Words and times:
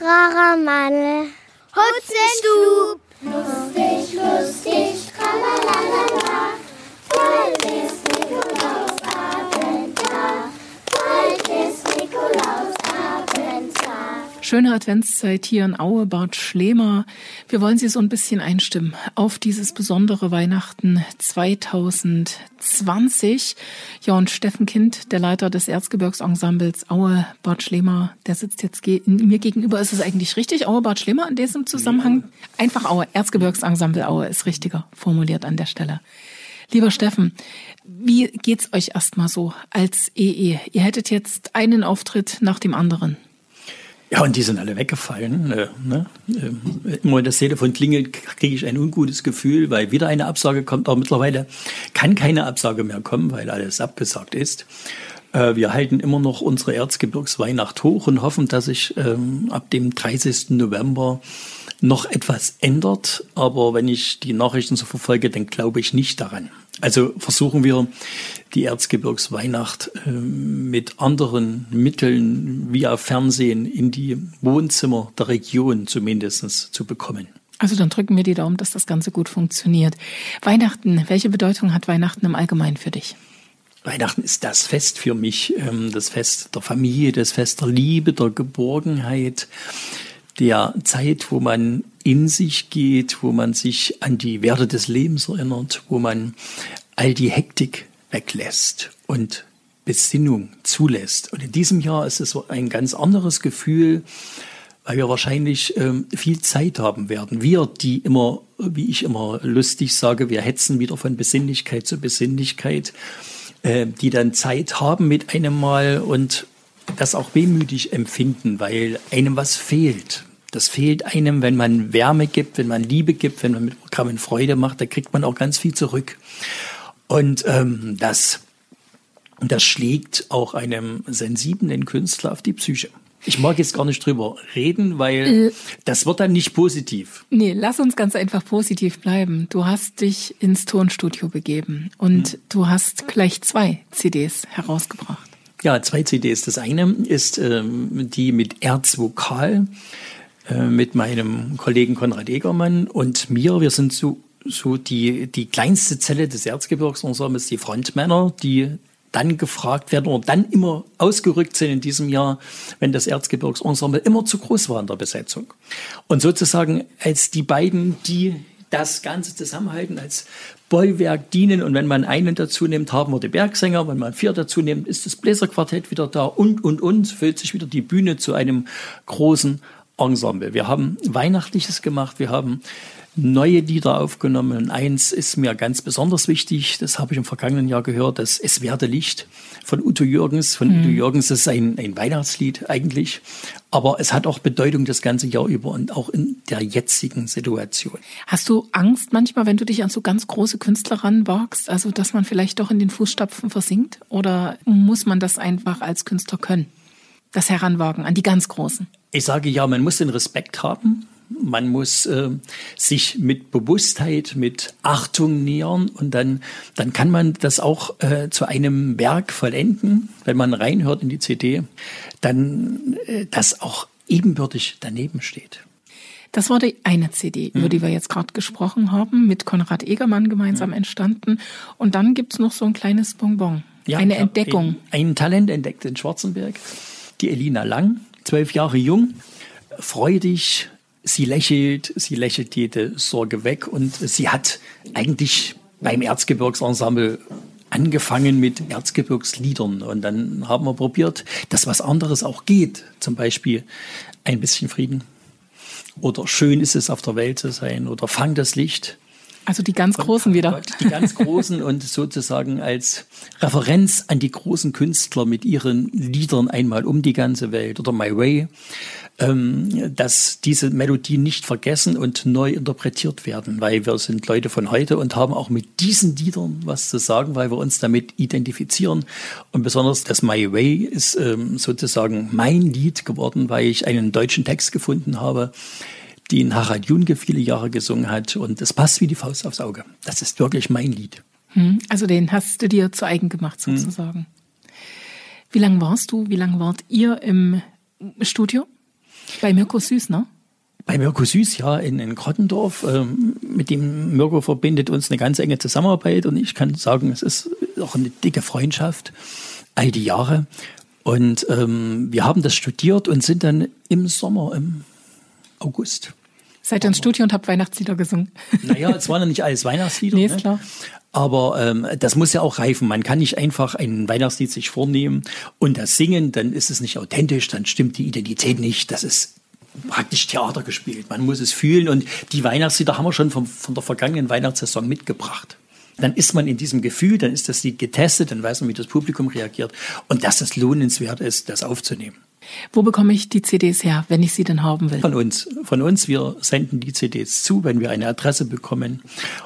rarer 0.00 0.56
Mann. 0.56 1.32
Hutzenstub. 1.76 3.00
Lustig, 3.22 4.14
lustig, 4.14 5.12
tralalala. 5.16 6.19
Schöne 14.50 14.74
Adventszeit 14.74 15.46
hier 15.46 15.64
in 15.64 15.78
Aue, 15.78 16.06
Bad 16.06 16.34
Schlemer. 16.34 17.06
Wir 17.48 17.60
wollen 17.60 17.78
Sie 17.78 17.86
so 17.86 18.00
ein 18.00 18.08
bisschen 18.08 18.40
einstimmen 18.40 18.96
auf 19.14 19.38
dieses 19.38 19.72
besondere 19.72 20.32
Weihnachten 20.32 21.04
2020. 21.18 23.54
Ja, 24.02 24.14
und 24.14 24.28
Steffen 24.28 24.66
Kind, 24.66 25.12
der 25.12 25.20
Leiter 25.20 25.50
des 25.50 25.68
Erzgebirgsensembles 25.68 26.90
Aue, 26.90 27.24
Bad 27.44 27.62
Schlemer, 27.62 28.16
der 28.26 28.34
sitzt 28.34 28.64
jetzt 28.64 28.82
ge 28.82 29.02
mir 29.06 29.38
gegenüber. 29.38 29.80
Ist 29.80 29.92
es 29.92 30.00
eigentlich 30.00 30.36
richtig, 30.36 30.66
Aue, 30.66 30.82
Bad 30.82 30.98
Schlemer 30.98 31.28
in 31.28 31.36
diesem 31.36 31.64
Zusammenhang? 31.64 32.24
Einfach 32.58 32.86
Aue, 32.86 33.06
Erzgebirgsensemble 33.12 34.08
Aue 34.08 34.26
ist 34.26 34.46
richtiger 34.46 34.88
formuliert 34.92 35.44
an 35.44 35.56
der 35.56 35.66
Stelle. 35.66 36.00
Lieber 36.72 36.90
Steffen, 36.90 37.36
wie 37.84 38.32
geht's 38.42 38.72
euch 38.72 38.90
erstmal 38.94 39.28
so 39.28 39.54
als 39.70 40.10
EE? 40.16 40.58
Ihr 40.72 40.82
hättet 40.82 41.08
jetzt 41.10 41.54
einen 41.54 41.84
Auftritt 41.84 42.38
nach 42.40 42.58
dem 42.58 42.74
anderen. 42.74 43.16
Ja, 44.12 44.24
und 44.24 44.34
die 44.34 44.42
sind 44.42 44.58
alle 44.58 44.76
weggefallen. 44.76 45.52
Äh, 45.52 45.68
ne? 45.84 46.06
Äh, 46.28 46.96
immer 47.04 47.18
wenn 47.18 47.24
das 47.24 47.38
Telefon 47.38 47.72
klingelt, 47.72 48.12
kriege 48.12 48.56
ich 48.56 48.66
ein 48.66 48.76
ungutes 48.76 49.22
Gefühl, 49.22 49.70
weil 49.70 49.92
wieder 49.92 50.08
eine 50.08 50.26
Absage 50.26 50.64
kommt. 50.64 50.88
Aber 50.88 50.98
mittlerweile 50.98 51.46
kann 51.94 52.16
keine 52.16 52.46
Absage 52.46 52.82
mehr 52.82 53.00
kommen, 53.00 53.30
weil 53.30 53.50
alles 53.50 53.80
abgesagt 53.80 54.34
ist. 54.34 54.66
Äh, 55.32 55.54
wir 55.54 55.72
halten 55.72 56.00
immer 56.00 56.18
noch 56.18 56.40
unsere 56.40 56.74
Erzgebirgsweihnacht 56.74 57.84
hoch 57.84 58.08
und 58.08 58.20
hoffen, 58.20 58.48
dass 58.48 58.64
sich 58.64 58.96
ähm, 58.96 59.48
ab 59.50 59.70
dem 59.70 59.94
30. 59.94 60.50
November 60.50 61.20
noch 61.80 62.04
etwas 62.04 62.56
ändert. 62.60 63.24
Aber 63.34 63.74
wenn 63.74 63.88
ich 63.88 64.20
die 64.20 64.32
Nachrichten 64.32 64.76
so 64.76 64.84
verfolge, 64.84 65.30
dann 65.30 65.46
glaube 65.46 65.80
ich 65.80 65.94
nicht 65.94 66.20
daran. 66.20 66.50
Also 66.80 67.12
versuchen 67.18 67.62
wir 67.62 67.86
die 68.54 68.64
Erzgebirgsweihnacht 68.64 69.90
äh, 70.06 70.10
mit 70.10 70.98
anderen 70.98 71.66
Mitteln 71.70 72.72
via 72.72 72.96
Fernsehen 72.96 73.66
in 73.66 73.90
die 73.90 74.16
Wohnzimmer 74.40 75.12
der 75.18 75.28
Region 75.28 75.86
zumindest 75.86 76.74
zu 76.74 76.84
bekommen. 76.84 77.28
Also 77.58 77.76
dann 77.76 77.90
drücken 77.90 78.16
wir 78.16 78.24
die 78.24 78.32
Daumen, 78.32 78.56
dass 78.56 78.70
das 78.70 78.86
Ganze 78.86 79.10
gut 79.10 79.28
funktioniert. 79.28 79.94
Weihnachten, 80.40 81.04
welche 81.08 81.28
Bedeutung 81.28 81.74
hat 81.74 81.88
Weihnachten 81.88 82.24
im 82.24 82.34
Allgemeinen 82.34 82.78
für 82.78 82.90
dich? 82.90 83.16
Weihnachten 83.84 84.22
ist 84.22 84.44
das 84.44 84.66
Fest 84.66 84.98
für 84.98 85.14
mich, 85.14 85.54
ähm, 85.58 85.92
das 85.92 86.08
Fest 86.08 86.54
der 86.54 86.62
Familie, 86.62 87.12
das 87.12 87.32
Fest 87.32 87.60
der 87.60 87.68
Liebe, 87.68 88.14
der 88.14 88.30
Geborgenheit, 88.30 89.48
der 90.40 90.74
Zeit, 90.84 91.30
wo 91.30 91.38
man 91.38 91.84
in 92.02 92.28
sich 92.28 92.70
geht, 92.70 93.22
wo 93.22 93.30
man 93.30 93.52
sich 93.52 94.02
an 94.02 94.18
die 94.18 94.42
Werte 94.42 94.66
des 94.66 94.88
Lebens 94.88 95.28
erinnert, 95.28 95.82
wo 95.88 95.98
man 95.98 96.34
all 96.96 97.14
die 97.14 97.30
Hektik 97.30 97.86
weglässt 98.10 98.90
und 99.06 99.44
Besinnung 99.84 100.50
zulässt. 100.62 101.32
Und 101.32 101.42
in 101.42 101.52
diesem 101.52 101.80
Jahr 101.80 102.06
ist 102.06 102.20
es 102.20 102.36
ein 102.48 102.68
ganz 102.68 102.94
anderes 102.94 103.40
Gefühl, 103.40 104.02
weil 104.84 104.96
wir 104.96 105.08
wahrscheinlich 105.08 105.76
ähm, 105.76 106.06
viel 106.14 106.40
Zeit 106.40 106.78
haben 106.78 107.08
werden. 107.08 107.42
Wir, 107.42 107.66
die 107.66 107.98
immer, 107.98 108.40
wie 108.58 108.90
ich 108.90 109.02
immer 109.02 109.40
lustig 109.42 109.94
sage, 109.94 110.30
wir 110.30 110.40
hetzen 110.40 110.78
wieder 110.78 110.96
von 110.96 111.16
Besinnlichkeit 111.16 111.86
zu 111.86 111.98
Besinnlichkeit, 111.98 112.92
äh, 113.62 113.86
die 113.86 114.10
dann 114.10 114.32
Zeit 114.32 114.80
haben 114.80 115.06
mit 115.06 115.34
einem 115.34 115.58
Mal 115.58 116.00
und 116.00 116.46
das 116.96 117.14
auch 117.14 117.34
wehmütig 117.34 117.92
empfinden, 117.92 118.58
weil 118.58 118.98
einem 119.10 119.36
was 119.36 119.56
fehlt. 119.56 120.24
Das 120.50 120.68
fehlt 120.68 121.06
einem, 121.06 121.42
wenn 121.42 121.56
man 121.56 121.92
Wärme 121.92 122.26
gibt, 122.26 122.58
wenn 122.58 122.66
man 122.66 122.82
Liebe 122.82 123.14
gibt, 123.14 123.42
wenn 123.42 123.52
man 123.52 123.64
mit 123.66 123.80
Programmen 123.80 124.18
Freude 124.18 124.56
macht, 124.56 124.80
da 124.80 124.86
kriegt 124.86 125.12
man 125.12 125.24
auch 125.24 125.34
ganz 125.34 125.58
viel 125.58 125.74
zurück. 125.74 126.18
Und 127.06 127.44
ähm, 127.46 127.96
das, 127.98 128.40
das 129.40 129.62
schlägt 129.62 130.26
auch 130.28 130.54
einem 130.54 131.04
sensiblen 131.06 131.84
Künstler 131.84 132.32
auf 132.32 132.42
die 132.42 132.52
Psyche. 132.52 132.88
Ich 133.26 133.38
mag 133.38 133.58
jetzt 133.58 133.74
gar 133.74 133.84
nicht 133.84 134.04
drüber 134.04 134.36
reden, 134.54 134.98
weil 134.98 135.48
äh, 135.48 135.52
das 135.84 136.06
wird 136.06 136.20
dann 136.20 136.32
nicht 136.32 136.54
positiv. 136.54 137.26
Nee, 137.28 137.52
lass 137.52 137.78
uns 137.78 137.94
ganz 137.94 138.16
einfach 138.16 138.44
positiv 138.44 138.98
bleiben. 139.00 139.46
Du 139.50 139.66
hast 139.66 140.00
dich 140.00 140.36
ins 140.40 140.64
Tonstudio 140.64 141.28
begeben 141.28 141.90
und 141.98 142.28
hm. 142.28 142.40
du 142.48 142.68
hast 142.68 143.08
gleich 143.08 143.42
zwei 143.42 143.80
CDs 143.90 144.46
herausgebracht. 144.48 145.28
Ja, 145.62 145.82
zwei 145.82 146.02
CDs. 146.02 146.42
Das 146.42 146.56
eine 146.56 146.90
ist 147.04 147.36
ähm, 147.36 148.08
die 148.08 148.32
mit 148.32 148.62
Erzvokal 148.62 149.66
äh, 150.50 150.64
mit 150.64 150.94
meinem 150.94 151.56
Kollegen 151.56 151.94
Konrad 151.94 152.28
Egermann 152.28 152.86
und 152.86 153.30
mir. 153.30 153.60
Wir 153.60 153.70
sind 153.70 153.92
so, 153.92 154.18
so 154.44 154.76
die, 154.76 155.26
die 155.26 155.46
kleinste 155.46 155.98
Zelle 155.98 156.28
des 156.28 156.46
Erzgebirgsensembles, 156.46 157.46
die 157.46 157.58
Frontmänner, 157.58 158.32
die 158.42 158.78
dann 159.12 159.38
gefragt 159.38 159.92
werden 159.92 160.06
oder 160.06 160.24
dann 160.24 160.44
immer 160.50 160.84
ausgerückt 160.98 161.56
sind 161.56 161.70
in 161.70 161.80
diesem 161.80 162.08
Jahr, 162.08 162.38
wenn 162.78 162.92
das 162.92 163.06
Erzgebirgsensemble 163.06 164.00
immer 164.00 164.24
zu 164.24 164.38
groß 164.38 164.68
war 164.68 164.80
in 164.80 164.86
der 164.86 164.96
Besetzung. 164.96 165.52
Und 166.06 166.22
sozusagen 166.22 166.84
als 167.00 167.30
die 167.30 167.42
beiden, 167.42 167.96
die 168.06 168.36
das 168.70 169.02
Ganze 169.02 169.34
zusammenhalten, 169.34 169.98
als 169.98 170.26
Bollwerk 170.68 171.32
dienen. 171.32 171.62
Und 171.62 171.74
wenn 171.74 171.86
man 171.86 172.04
einen 172.04 172.36
dazu 172.36 172.66
nimmt, 172.66 172.92
haben 172.92 173.12
wir 173.12 173.18
die 173.18 173.28
Bergsänger. 173.28 173.88
Wenn 173.88 173.98
man 173.98 174.12
vier 174.14 174.32
dazu 174.32 174.62
nimmt, 174.62 174.86
ist 174.86 175.04
das 175.04 175.16
Bläserquartett 175.16 175.90
wieder 175.90 176.06
da 176.06 176.24
und, 176.24 176.62
und, 176.64 176.80
und, 176.80 177.08
füllt 177.08 177.38
sich 177.38 177.52
wieder 177.52 177.66
die 177.66 177.82
Bühne 177.82 178.16
zu 178.16 178.32
einem 178.32 178.66
großen 179.06 179.60
Ensemble. 180.00 180.54
Wir 180.54 180.66
haben 180.66 180.96
Weihnachtliches 181.06 181.82
gemacht, 181.82 182.18
wir 182.18 182.30
haben 182.30 182.62
neue 183.16 183.60
Lieder 183.60 184.00
aufgenommen. 184.00 184.56
Und 184.56 184.70
eins 184.70 185.12
ist 185.12 185.36
mir 185.36 185.54
ganz 185.54 185.82
besonders 185.82 186.28
wichtig, 186.28 186.78
das 186.78 186.98
habe 186.98 187.12
ich 187.12 187.18
im 187.18 187.24
vergangenen 187.24 187.68
Jahr 187.68 187.82
gehört, 187.82 188.18
das 188.18 188.38
Es 188.38 188.60
werde 188.60 188.86
Licht 188.86 189.26
von 189.64 189.80
Udo 189.80 190.04
Jürgens. 190.04 190.56
Von 190.56 190.68
mhm. 190.68 190.80
Udo 190.80 190.88
Jürgens 190.88 191.30
ist 191.30 191.46
ein, 191.48 191.78
ein 191.78 191.96
Weihnachtslied 191.96 192.70
eigentlich, 192.70 193.20
aber 193.70 193.96
es 193.98 194.12
hat 194.12 194.26
auch 194.26 194.38
Bedeutung 194.38 194.84
das 194.84 195.02
ganze 195.02 195.26
Jahr 195.26 195.46
über 195.46 195.70
und 195.70 195.96
auch 195.96 196.08
in 196.08 196.42
der 196.50 196.62
jetzigen 196.62 197.26
Situation. 197.26 197.98
Hast 198.26 198.48
du 198.48 198.68
Angst 198.72 199.12
manchmal, 199.12 199.46
wenn 199.46 199.56
du 199.56 199.64
dich 199.64 199.82
an 199.82 199.90
so 199.90 200.00
ganz 200.00 200.26
große 200.26 200.58
Künstler 200.58 201.04
ranwagst, 201.04 201.68
also 201.68 201.90
dass 201.90 202.12
man 202.12 202.24
vielleicht 202.24 202.60
doch 202.60 202.70
in 202.70 202.78
den 202.78 202.90
Fußstapfen 202.90 203.50
versinkt? 203.50 204.00
Oder 204.08 204.58
muss 204.64 205.06
man 205.06 205.20
das 205.20 205.38
einfach 205.38 205.80
als 205.80 206.04
Künstler 206.04 206.38
können? 206.38 206.66
Das 207.32 207.48
Heranwagen 207.48 208.04
an 208.04 208.14
die 208.14 208.22
ganz 208.22 208.48
Großen? 208.48 208.88
Ich 209.12 209.24
sage 209.24 209.48
ja, 209.48 209.66
man 209.66 209.82
muss 209.82 209.98
den 209.98 210.10
Respekt 210.10 210.62
haben. 210.62 211.06
Man 211.42 211.68
muss 211.68 212.06
äh, 212.06 212.30
sich 212.76 213.18
mit 213.18 213.52
Bewusstheit, 213.52 214.34
mit 214.36 214.74
Achtung 214.82 215.44
nähern 215.44 215.88
und 215.88 216.10
dann, 216.10 216.42
dann 216.74 216.92
kann 216.92 217.10
man 217.10 217.34
das 217.34 217.60
auch 217.60 218.00
äh, 218.00 218.30
zu 218.30 218.46
einem 218.46 218.98
Werk 218.98 219.32
vollenden, 219.32 220.08
wenn 220.24 220.36
man 220.36 220.54
reinhört 220.54 221.02
in 221.02 221.08
die 221.08 221.20
CD, 221.20 221.62
dann 222.20 222.96
äh, 223.06 223.26
das 223.30 223.60
auch 223.60 223.86
ebenbürtig 224.08 224.78
daneben 224.80 225.20
steht. 225.20 225.60
Das 226.32 226.50
war 226.50 226.58
die 226.58 226.76
eine 226.82 227.10
CD, 227.10 227.50
mhm. 227.52 227.60
über 227.60 227.68
die 227.68 227.82
wir 227.82 227.88
jetzt 227.90 228.08
gerade 228.08 228.32
gesprochen 228.32 228.92
haben, 228.92 229.26
mit 229.26 229.44
Konrad 229.44 229.84
Egermann 229.84 230.28
gemeinsam 230.28 230.70
mhm. 230.70 230.76
entstanden. 230.76 231.40
Und 231.78 231.94
dann 231.94 232.14
gibt's 232.14 232.38
noch 232.38 232.52
so 232.52 232.64
ein 232.64 232.72
kleines 232.72 233.14
Bonbon, 233.14 233.62
ja, 233.86 233.98
eine 233.98 234.16
Entdeckung. 234.16 234.76
Ein, 234.90 235.08
ein 235.08 235.14
Talent 235.14 235.50
entdeckt 235.50 235.84
in 235.84 235.96
Schwarzenberg, 235.96 236.54
die 237.20 237.30
Elina 237.30 237.62
Lang 237.62 238.00
zwölf 238.24 238.52
Jahre 238.52 238.76
jung, 238.76 239.14
freudig, 239.78 240.68
sie 241.02 241.24
lächelt, 241.24 241.92
sie 241.96 242.14
lächelt 242.14 242.56
jede 242.56 242.98
Sorge 242.98 243.44
weg 243.44 243.66
und 243.66 243.94
sie 243.94 244.28
hat 244.28 244.60
eigentlich 244.94 245.54
beim 245.80 246.02
Erzgebirgsensemble 246.02 247.18
angefangen 247.70 248.40
mit 248.40 248.70
Erzgebirgsliedern 248.70 249.82
und 249.82 250.02
dann 250.02 250.48
haben 250.48 250.64
wir 250.64 250.74
probiert, 250.74 251.24
dass 251.48 251.66
was 251.66 251.80
anderes 251.80 252.22
auch 252.22 252.44
geht. 252.44 252.84
Zum 252.98 253.14
Beispiel 253.14 253.62
ein 254.24 254.40
bisschen 254.40 254.68
Frieden 254.68 255.04
oder 256.00 256.26
schön 256.26 256.60
ist 256.60 256.76
es 256.76 256.90
auf 256.90 257.02
der 257.02 257.16
Welt 257.16 257.38
zu 257.38 257.52
sein 257.52 257.86
oder 257.86 258.08
fang 258.08 258.34
das 258.34 258.56
Licht. 258.56 258.98
Also 259.46 259.62
die 259.62 259.72
ganz 259.72 259.96
Großen 259.96 260.34
wieder. 260.34 260.60
Die 260.80 260.88
ganz 260.88 261.14
Großen 261.14 261.62
und 261.62 261.82
sozusagen 261.82 262.60
als 262.60 263.06
Referenz 263.40 264.04
an 264.08 264.18
die 264.18 264.30
großen 264.30 264.72
Künstler 264.72 265.24
mit 265.26 265.44
ihren 265.44 265.88
Liedern 265.88 266.48
einmal 266.48 266.84
um 266.84 267.02
die 267.02 267.12
ganze 267.12 267.50
Welt 267.50 267.80
oder 267.80 267.90
My 267.92 268.16
Way, 268.16 268.48
ähm, 269.18 269.94
dass 269.94 270.40
diese 270.40 270.70
Melodien 270.70 271.22
nicht 271.22 271.46
vergessen 271.46 271.96
und 271.96 272.26
neu 272.26 272.52
interpretiert 272.52 273.26
werden, 273.26 273.60
weil 273.60 273.86
wir 273.86 273.98
sind 273.98 274.26
Leute 274.26 274.50
von 274.50 274.70
heute 274.70 274.98
und 274.98 275.16
haben 275.16 275.32
auch 275.32 275.50
mit 275.50 275.80
diesen 275.80 276.16
Liedern 276.16 276.60
was 276.64 276.90
zu 276.90 276.98
sagen, 276.98 277.34
weil 277.34 277.50
wir 277.50 277.58
uns 277.58 277.78
damit 277.78 278.14
identifizieren. 278.18 279.04
Und 279.52 279.62
besonders 279.62 280.04
das 280.04 280.22
My 280.22 280.52
Way 280.52 280.84
ist 280.84 281.16
ähm, 281.16 281.58
sozusagen 281.58 282.28
mein 282.32 282.60
Lied 282.60 283.04
geworden, 283.04 283.48
weil 283.48 283.66
ich 283.66 283.86
einen 283.86 284.12
deutschen 284.12 284.44
Text 284.44 284.70
gefunden 284.70 285.20
habe 285.20 285.52
den 286.30 286.54
Harald 286.54 286.86
Junke 286.86 287.16
viele 287.16 287.40
Jahre 287.40 287.70
gesungen 287.70 288.10
hat. 288.10 288.36
Und 288.36 288.60
es 288.62 288.72
passt 288.72 289.00
wie 289.00 289.06
die 289.06 289.14
Faust 289.14 289.46
aufs 289.46 289.60
Auge. 289.60 289.84
Das 290.04 290.22
ist 290.22 290.38
wirklich 290.40 290.70
mein 290.70 290.92
Lied. 290.92 291.22
Hm, 291.48 291.78
also 291.88 292.06
den 292.06 292.30
hast 292.32 292.62
du 292.62 292.68
dir 292.68 292.92
zu 292.92 293.04
eigen 293.06 293.28
gemacht 293.28 293.64
hm. 293.64 293.76
sozusagen. 293.76 294.20
Hm. 294.20 294.26
Wie 295.52 295.58
lange 295.58 295.80
warst 295.80 296.12
du, 296.12 296.28
wie 296.28 296.36
lange 296.36 296.60
wart 296.60 296.84
ihr 296.88 297.22
im 297.22 297.60
Studio? 298.20 298.66
Bei 299.40 299.52
Mirko 299.52 299.78
Süß, 299.78 300.08
ne? 300.08 300.26
Bei 300.86 300.96
Mirko 300.96 301.24
Süß, 301.24 301.58
ja, 301.58 301.76
in, 301.76 301.98
in 301.98 302.14
Grottendorf. 302.14 302.84
Ähm, 302.88 303.36
mit 303.42 303.68
dem 303.68 304.16
Mirko 304.16 304.40
verbindet 304.40 304.90
uns 304.90 305.10
eine 305.10 305.18
ganz 305.18 305.38
enge 305.38 305.58
Zusammenarbeit 305.58 306.26
und 306.26 306.36
ich 306.36 306.54
kann 306.54 306.74
sagen, 306.74 307.10
es 307.10 307.22
ist 307.22 307.50
auch 307.80 307.96
eine 307.96 308.10
dicke 308.10 308.42
Freundschaft, 308.42 309.12
all 309.74 309.90
die 309.90 310.04
Jahre. 310.04 310.46
Und 311.02 311.46
ähm, 311.48 312.12
wir 312.12 312.24
haben 312.24 312.42
das 312.42 312.54
studiert 312.54 313.08
und 313.08 313.24
sind 313.24 313.42
dann 313.42 313.68
im 313.88 314.06
Sommer, 314.06 314.54
im 314.54 314.84
August. 315.58 316.12
Seid 316.62 316.84
ihr 316.84 316.88
ins 316.88 316.98
Studio 316.98 317.24
und 317.24 317.32
habt 317.32 317.48
Weihnachtslieder 317.48 317.94
gesungen? 317.94 318.30
Naja, 318.62 318.90
es 318.90 319.08
waren 319.08 319.22
ja 319.22 319.26
nicht 319.26 319.42
alles 319.42 319.64
Weihnachtslieder. 319.64 320.16
Nee, 320.16 320.26
ist 320.26 320.36
ne? 320.36 320.40
klar. 320.40 320.60
Aber 321.12 321.60
ähm, 321.60 321.86
das 321.98 322.14
muss 322.14 322.32
ja 322.32 322.40
auch 322.40 322.58
reifen. 322.58 322.86
Man 322.86 323.02
kann 323.02 323.18
nicht 323.18 323.38
einfach 323.38 323.74
ein 323.74 324.08
Weihnachtslied 324.08 324.50
sich 324.50 324.70
vornehmen 324.70 325.22
und 325.58 325.76
das 325.78 325.96
singen, 325.96 326.30
dann 326.30 326.52
ist 326.52 326.70
es 326.70 326.80
nicht 326.80 326.98
authentisch, 326.98 327.48
dann 327.48 327.66
stimmt 327.66 327.98
die 327.98 328.06
Identität 328.06 328.60
nicht. 328.60 328.92
Das 328.92 329.02
ist 329.02 329.34
praktisch 329.88 330.26
Theater 330.26 330.62
gespielt. 330.62 331.10
Man 331.10 331.22
muss 331.22 331.40
es 331.40 331.52
fühlen 331.52 331.88
und 331.88 332.04
die 332.32 332.44
Weihnachtslieder 332.44 332.96
haben 332.96 333.04
wir 333.04 333.12
schon 333.12 333.30
vom, 333.30 333.46
von 333.46 333.74
der 333.74 333.82
vergangenen 333.82 334.28
Weihnachtssaison 334.28 334.86
mitgebracht. 334.86 335.56
Dann 335.96 336.14
ist 336.14 336.34
man 336.34 336.46
in 336.46 336.56
diesem 336.56 336.80
Gefühl, 336.80 337.18
dann 337.18 337.32
ist 337.32 337.48
das 337.48 337.62
Lied 337.62 337.78
getestet, 337.78 338.30
dann 338.30 338.42
weiß 338.42 338.60
man, 338.60 338.68
wie 338.68 338.74
das 338.74 338.86
Publikum 338.86 339.28
reagiert 339.28 339.72
und 340.08 340.24
dass 340.24 340.40
es 340.40 340.56
lohnenswert 340.56 341.20
ist, 341.20 341.48
das 341.48 341.62
aufzunehmen. 341.62 342.16
Wo 342.72 342.82
bekomme 342.82 343.12
ich 343.12 343.28
die 343.28 343.42
CDs 343.42 343.84
her, 343.84 344.04
wenn 344.08 344.22
ich 344.22 344.32
sie 344.32 344.44
denn 344.44 344.62
haben 344.62 344.90
will? 344.90 345.00
Von 345.00 345.14
uns. 345.14 345.48
Von 345.64 345.82
uns. 345.82 346.08
Wir 346.08 346.36
senden 346.40 346.80
die 346.80 346.92
CDs 346.92 347.42
zu, 347.42 347.64
wenn 347.64 347.80
wir 347.80 347.90
eine 347.90 348.06
Adresse 348.06 348.44
bekommen. 348.44 349.02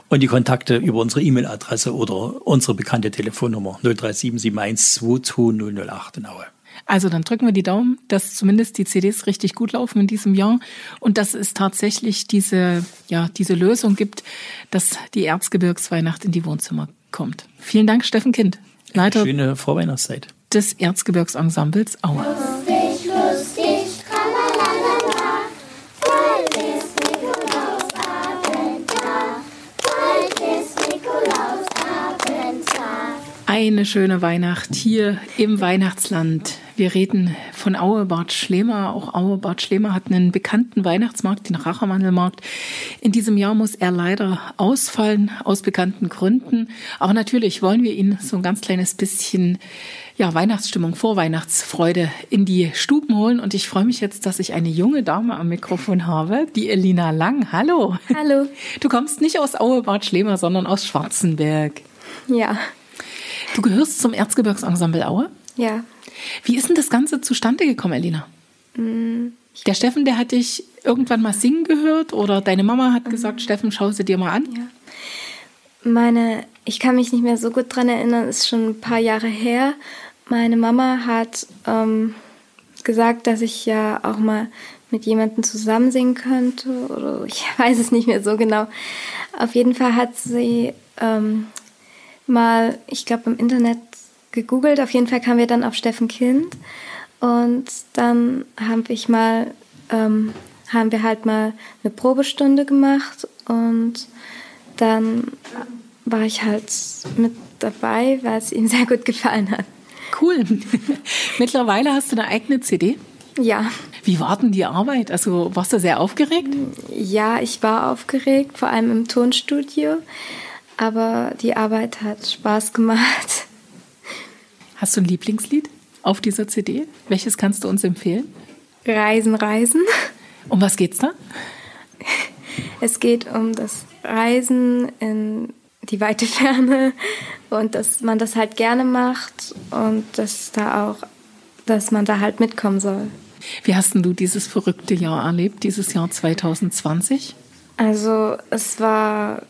Und 0.08 0.22
die 0.22 0.26
Kontakte 0.26 0.76
über 0.76 1.00
unsere 1.00 1.22
E-Mail-Adresse 1.22 1.94
oder 1.94 2.46
unsere 2.46 2.74
bekannte 2.74 3.10
Telefonnummer 3.10 3.78
03771 3.82 5.00
22008 5.00 6.16
in 6.18 6.26
Aue. 6.26 6.44
Also 6.86 7.08
dann 7.08 7.22
drücken 7.22 7.46
wir 7.46 7.52
die 7.52 7.62
Daumen, 7.62 7.98
dass 8.08 8.34
zumindest 8.34 8.76
die 8.78 8.84
CDs 8.84 9.26
richtig 9.26 9.54
gut 9.54 9.72
laufen 9.72 10.00
in 10.00 10.06
diesem 10.06 10.34
Jahr 10.34 10.58
und 11.00 11.18
dass 11.18 11.34
es 11.34 11.54
tatsächlich 11.54 12.26
diese, 12.26 12.84
ja, 13.08 13.28
diese 13.36 13.54
Lösung 13.54 13.94
gibt, 13.96 14.24
dass 14.70 14.98
die 15.14 15.24
Erzgebirgsweihnacht 15.24 16.24
in 16.24 16.32
die 16.32 16.44
Wohnzimmer 16.44 16.88
kommt. 17.10 17.46
Vielen 17.58 17.86
Dank, 17.86 18.04
Steffen 18.04 18.32
Kind, 18.32 18.58
Leiter 18.92 19.24
Schöne 19.24 19.56
Vorweihnachtszeit. 19.56 20.28
des 20.52 20.72
Erzgebirgsensembles 20.74 22.02
Aue. 22.02 22.26
Eine 33.56 33.86
schöne 33.86 34.20
Weihnacht 34.20 34.74
hier 34.74 35.18
im 35.36 35.60
Weihnachtsland. 35.60 36.54
Wir 36.74 36.92
reden 36.92 37.36
von 37.52 37.76
Aue 37.76 38.04
Bad 38.04 38.32
Schlema. 38.32 38.90
Auch 38.90 39.14
Aue 39.14 39.38
Bad 39.38 39.62
Schlema 39.62 39.94
hat 39.94 40.08
einen 40.08 40.32
bekannten 40.32 40.84
Weihnachtsmarkt, 40.84 41.48
den 41.48 41.54
Rachermandelmarkt. 41.54 42.40
In 43.00 43.12
diesem 43.12 43.36
Jahr 43.36 43.54
muss 43.54 43.76
er 43.76 43.92
leider 43.92 44.40
ausfallen, 44.56 45.30
aus 45.44 45.62
bekannten 45.62 46.08
Gründen. 46.08 46.68
Aber 46.98 47.14
natürlich 47.14 47.62
wollen 47.62 47.84
wir 47.84 47.94
Ihnen 47.94 48.18
so 48.20 48.34
ein 48.36 48.42
ganz 48.42 48.60
kleines 48.60 48.94
bisschen 48.94 49.58
ja, 50.16 50.34
Weihnachtsstimmung, 50.34 50.96
Vorweihnachtsfreude 50.96 52.10
in 52.30 52.44
die 52.44 52.72
Stuben 52.74 53.16
holen. 53.16 53.38
Und 53.38 53.54
ich 53.54 53.68
freue 53.68 53.84
mich 53.84 54.00
jetzt, 54.00 54.26
dass 54.26 54.40
ich 54.40 54.52
eine 54.52 54.68
junge 54.68 55.04
Dame 55.04 55.36
am 55.36 55.48
Mikrofon 55.48 56.08
habe, 56.08 56.48
die 56.56 56.70
Elina 56.70 57.12
Lang. 57.12 57.52
Hallo. 57.52 57.98
Hallo. 58.16 58.48
Du 58.80 58.88
kommst 58.88 59.20
nicht 59.20 59.38
aus 59.38 59.54
Aue 59.54 59.84
Bad 59.84 60.04
Schlema, 60.04 60.38
sondern 60.38 60.66
aus 60.66 60.84
Schwarzenberg. 60.84 61.82
Ja, 62.26 62.58
Du 63.54 63.62
gehörst 63.62 64.00
zum 64.00 64.12
Erzgebirgsensemble 64.12 65.08
Aue. 65.08 65.30
ja. 65.56 65.82
Wie 66.44 66.56
ist 66.56 66.68
denn 66.68 66.76
das 66.76 66.90
Ganze 66.90 67.20
zustande 67.22 67.66
gekommen, 67.66 67.94
Elina? 67.94 68.26
Der 68.76 69.74
Steffen, 69.74 70.04
der 70.04 70.16
hat 70.16 70.32
dich 70.32 70.64
irgendwann 70.84 71.22
mal 71.22 71.32
singen 71.32 71.64
gehört 71.64 72.12
oder 72.12 72.40
deine 72.40 72.62
Mama 72.62 72.92
hat 72.92 73.08
gesagt, 73.10 73.40
Steffen, 73.40 73.72
schau 73.72 73.90
sie 73.90 74.04
dir 74.04 74.18
mal 74.18 74.30
an. 74.30 74.70
Meine, 75.82 76.44
ich 76.64 76.78
kann 76.78 76.96
mich 76.96 77.12
nicht 77.12 77.22
mehr 77.22 77.36
so 77.36 77.50
gut 77.50 77.66
dran 77.68 77.88
erinnern, 77.88 78.28
ist 78.28 78.48
schon 78.48 78.70
ein 78.70 78.80
paar 78.80 78.98
Jahre 78.98 79.26
her. 79.26 79.74
Meine 80.28 80.56
Mama 80.56 81.00
hat 81.06 81.46
ähm, 81.66 82.14
gesagt, 82.84 83.26
dass 83.26 83.40
ich 83.40 83.66
ja 83.66 84.00
auch 84.02 84.18
mal 84.18 84.48
mit 84.90 85.04
jemandem 85.04 85.42
zusammen 85.42 85.90
singen 85.90 86.14
könnte 86.14 86.68
oder 86.88 87.24
ich 87.26 87.44
weiß 87.58 87.78
es 87.78 87.92
nicht 87.92 88.06
mehr 88.06 88.22
so 88.22 88.36
genau. 88.36 88.66
Auf 89.38 89.54
jeden 89.54 89.74
Fall 89.74 89.94
hat 89.96 90.16
sie 90.16 90.72
ähm, 91.00 91.46
mal, 92.26 92.78
ich 92.86 93.06
glaube, 93.06 93.30
im 93.30 93.38
Internet 93.38 93.78
gegoogelt. 94.32 94.80
Auf 94.80 94.90
jeden 94.90 95.06
Fall 95.06 95.20
kamen 95.20 95.38
wir 95.38 95.46
dann 95.46 95.64
auf 95.64 95.74
Steffen 95.74 96.08
Kind 96.08 96.56
und 97.20 97.64
dann 97.92 98.44
habe 98.60 98.92
ich 98.92 99.08
mal, 99.08 99.50
ähm, 99.90 100.32
haben 100.72 100.90
wir 100.92 101.02
halt 101.02 101.24
mal 101.26 101.52
eine 101.82 101.92
Probestunde 101.92 102.64
gemacht 102.64 103.28
und 103.46 103.94
dann 104.76 105.28
war 106.04 106.22
ich 106.22 106.42
halt 106.42 106.70
mit 107.16 107.32
dabei, 107.60 108.18
weil 108.22 108.38
es 108.38 108.52
ihm 108.52 108.66
sehr 108.68 108.86
gut 108.86 109.04
gefallen 109.04 109.50
hat. 109.50 109.64
Cool. 110.20 110.44
Mittlerweile 111.38 111.92
hast 111.92 112.12
du 112.12 112.16
eine 112.16 112.28
eigene 112.28 112.60
CD. 112.60 112.98
Ja, 113.38 113.68
Wie 114.04 114.20
war 114.20 114.36
denn 114.36 114.52
die 114.52 114.64
Arbeit? 114.64 115.10
Also 115.10 115.50
warst 115.54 115.72
du 115.72 115.80
sehr 115.80 115.98
aufgeregt? 115.98 116.54
ja, 116.94 117.40
ich 117.40 117.62
war 117.64 117.90
aufgeregt, 117.90 118.58
vor 118.58 118.68
allem 118.68 118.92
im 118.92 119.08
Tonstudio, 119.08 119.96
aber 120.76 121.32
die 121.40 121.56
Arbeit 121.56 122.02
hat 122.02 122.26
Spaß 122.26 122.72
gemacht. 122.72 123.46
Hast 124.76 124.96
du 124.96 125.00
ein 125.00 125.06
Lieblingslied 125.06 125.70
auf 126.02 126.20
dieser 126.20 126.48
CD? 126.48 126.86
Welches 127.08 127.36
kannst 127.36 127.64
du 127.64 127.68
uns 127.68 127.84
empfehlen? 127.84 128.32
Reisen, 128.86 129.34
Reisen. 129.34 129.82
Um 130.48 130.60
was 130.60 130.76
geht's 130.76 130.98
da? 130.98 131.12
Es 132.80 133.00
geht 133.00 133.26
um 133.32 133.54
das 133.54 133.86
Reisen 134.02 134.92
in 135.00 135.54
die 135.82 136.00
weite 136.00 136.26
Ferne 136.26 136.92
und 137.50 137.74
dass 137.74 138.00
man 138.00 138.18
das 138.18 138.36
halt 138.36 138.56
gerne 138.56 138.84
macht 138.84 139.54
und 139.70 140.04
dass 140.16 140.52
da 140.52 140.90
auch, 140.90 140.98
dass 141.66 141.90
man 141.90 142.04
da 142.04 142.20
halt 142.20 142.40
mitkommen 142.40 142.80
soll. 142.80 143.08
Wie 143.62 143.74
hast 143.74 143.94
denn 143.94 144.02
du 144.02 144.12
dieses 144.12 144.46
verrückte 144.46 144.94
Jahr 144.94 145.24
erlebt, 145.24 145.64
dieses 145.64 145.92
Jahr 145.94 146.10
2020? 146.10 147.34
Also 147.76 148.36
es 148.50 148.80
war 148.80 149.42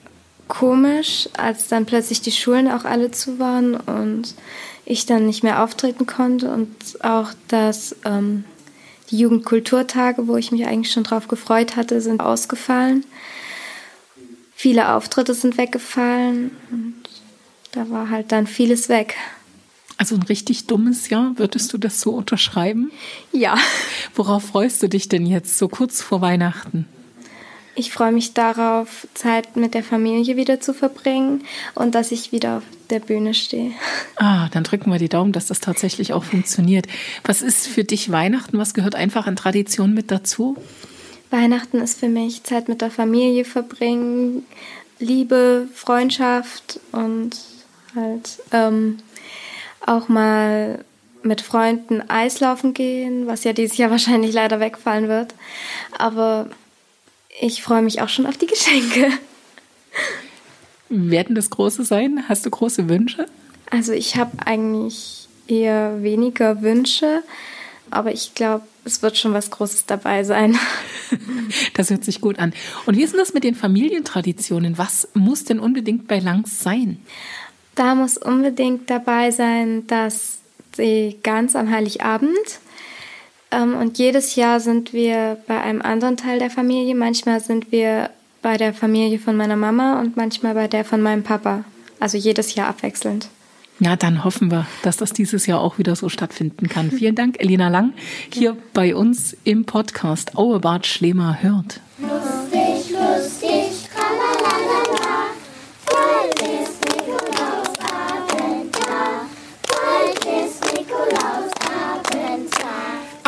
komisch, 0.49 1.29
als 1.37 1.69
dann 1.69 1.87
plötzlich 1.87 2.21
die 2.21 2.33
Schulen 2.33 2.71
auch 2.71 2.85
alle 2.85 3.11
zu 3.11 3.39
waren 3.39 3.75
und 3.75 4.35
ich 4.85 5.07
dann 5.07 5.27
nicht 5.27 5.43
mehr 5.43 5.63
auftreten 5.63 6.07
konnte 6.07 6.53
und 6.53 6.69
auch 7.03 7.33
dass 7.49 7.97
ähm, 8.05 8.45
die 9.11 9.19
Jugendkulturtage, 9.19 10.27
wo 10.27 10.37
ich 10.37 10.53
mich 10.53 10.67
eigentlich 10.67 10.93
schon 10.93 11.05
drauf 11.05 11.29
gefreut 11.29 11.77
hatte, 11.77 12.01
sind 12.01 12.21
ausgefallen. 12.21 13.05
Viele 14.55 14.95
Auftritte 14.95 15.35
sind 15.35 15.57
weggefallen 15.59 16.51
und 16.71 16.95
da 17.73 17.91
war 17.91 18.11
halt 18.11 18.33
dann 18.33 18.47
vieles 18.47 18.89
weg. 18.89 19.17
Also 19.97 20.17
ein 20.17 20.23
richtig 20.23 20.67
dummes 20.67 21.09
Jahr, 21.09 21.33
würdest 21.37 21.73
du 21.73 21.79
das 21.79 22.01
so 22.01 22.11
unterschreiben? 22.11 22.91
Ja, 23.33 23.57
Worauf 24.15 24.45
freust 24.45 24.83
du 24.83 24.89
dich 24.89 25.09
denn 25.09 25.27
jetzt 25.27 25.59
so 25.59 25.69
kurz 25.69 26.01
vor 26.01 26.21
Weihnachten? 26.21 26.87
Ich 27.75 27.93
freue 27.93 28.13
mich 28.13 28.35
darauf, 28.35 29.07
Zeit 29.15 29.57
mit 29.57 29.75
der 29.75 29.83
Familie 29.83 30.37
wieder 30.37 30.61
zu 30.61 30.73
verbringen 30.75 31.45
und 31.75 31.95
dass 31.95 32.13
ich 32.13 32.33
wieder 32.33 32.59
auf 32.59 32.63
der 32.91 33.01
Bühne 33.01 33.35
stehe. 33.35 33.73
Ah, 34.17 34.49
dann 34.53 34.63
drücken 34.63 34.93
wir 34.93 34.99
die 34.99 35.09
Daumen, 35.09 35.33
dass 35.33 35.47
das 35.47 35.59
tatsächlich 35.59 36.13
auch 36.13 36.23
funktioniert. 36.23 36.87
Was 37.25 37.43
ist 37.43 37.67
für 37.67 37.83
dich 37.83 38.13
Weihnachten? 38.13 38.59
Was 38.59 38.73
gehört 38.73 38.95
einfach 38.95 39.27
an 39.27 39.35
Tradition 39.35 39.93
mit 39.93 40.13
dazu? 40.13 40.57
Weihnachten 41.31 41.81
ist 41.81 41.99
für 41.99 42.09
mich 42.09 42.45
Zeit 42.45 42.69
mit 42.69 42.81
der 42.81 42.93
Familie 42.93 43.45
verbringen, 43.45 44.45
Liebe, 45.01 45.69
Freundschaft 45.75 46.79
und 46.93 47.33
halt 47.97 48.39
ähm, 48.53 48.99
auch 49.85 50.09
mal 50.09 50.85
mit 51.25 51.41
Freunden 51.41 52.09
Eislaufen 52.09 52.73
gehen, 52.73 53.27
was 53.27 53.43
ja 53.45 53.53
dieses 53.53 53.77
Jahr 53.77 53.91
wahrscheinlich 53.91 54.33
leider 54.33 54.61
wegfallen 54.61 55.09
wird. 55.09 55.35
Aber 55.99 56.49
ich 57.41 57.63
freue 57.63 57.83
mich 57.83 58.01
auch 58.01 58.09
schon 58.09 58.27
auf 58.27 58.37
die 58.37 58.47
Geschenke. 58.47 59.11
Werden 60.89 61.35
das 61.35 61.51
große 61.51 61.85
sein? 61.85 62.25
Hast 62.29 62.47
du 62.47 62.51
große 62.51 62.89
Wünsche? 62.89 63.27
Also 63.71 63.93
ich 63.93 64.17
habe 64.17 64.33
eigentlich 64.45 65.29
eher 65.49 66.03
weniger 66.03 66.63
Wünsche, 66.63 67.23
aber 67.91 68.13
ich 68.13 68.35
glaube, 68.35 68.65
es 68.85 69.03
wird 69.03 69.17
schon 69.17 69.33
was 69.33 69.51
Großes 69.51 69.87
dabei 69.87 70.25
sein. 70.25 70.59
Das 71.75 71.91
hört 71.91 72.05
sich 72.05 72.21
gut 72.21 72.39
an. 72.39 72.53
Und 72.87 72.97
wie 72.97 73.03
ist 73.03 73.13
denn 73.13 73.21
das 73.21 73.35
mit 73.35 73.45
den 73.45 73.55
Familientraditionen? 73.55 74.79
Was 74.79 75.09
muss 75.15 75.45
denn 75.45 75.61
unbedingt 75.61 76.09
bei 76.09 76.19
Langs 76.19 76.61
sein? 76.61 76.99
Da 77.75 77.95
muss 77.95 78.17
unbedingt 78.17 78.91
dabei 78.91 79.31
sein, 79.31 79.87
dass 79.87 80.39
sie 80.75 81.19
ganz 81.23 81.55
am 81.55 81.71
Heiligabend 81.71 82.61
und 83.63 83.99
jedes 83.99 84.37
Jahr 84.37 84.61
sind 84.61 84.93
wir 84.93 85.39
bei 85.47 85.61
einem 85.61 85.83
anderen 85.83 86.17
Teil 86.17 86.39
der 86.39 86.51
Familie. 86.51 86.95
Manchmal 86.95 87.41
sind 87.41 87.73
wir 87.73 88.11
bei 88.43 88.57
der 88.57 88.75
Familie 88.75 89.19
von 89.19 89.37
meiner 89.37 89.57
Mama 89.57 90.01
und 90.01 90.17
manchmal 90.17 90.55
bei 90.55 90.69
der 90.69 90.85
von 90.85 91.01
meinem 91.01 91.23
Papa. 91.23 91.65
Also 92.01 92.19
jedes 92.19 92.55
Jahr 92.55 92.69
abwechselnd. 92.69 93.29
Ja, 93.81 93.97
dann 93.97 94.23
hoffen 94.23 94.51
wir, 94.51 94.67
dass 94.83 94.97
das 94.97 95.13
dieses 95.13 95.47
Jahr 95.47 95.61
auch 95.61 95.79
wieder 95.79 95.97
so 95.97 96.09
stattfinden 96.09 96.69
kann. 96.69 96.91
Vielen 96.99 97.15
Dank, 97.15 97.37
Elina 97.41 97.69
Lang, 97.69 97.93
hier 98.33 98.57
bei 98.73 98.95
uns 98.95 99.37
im 99.45 99.65
Podcast 99.65 100.37
Auebad 100.37 100.87
Schlemer 100.87 101.43
hört. 101.43 101.81
Lustig, 101.99 102.44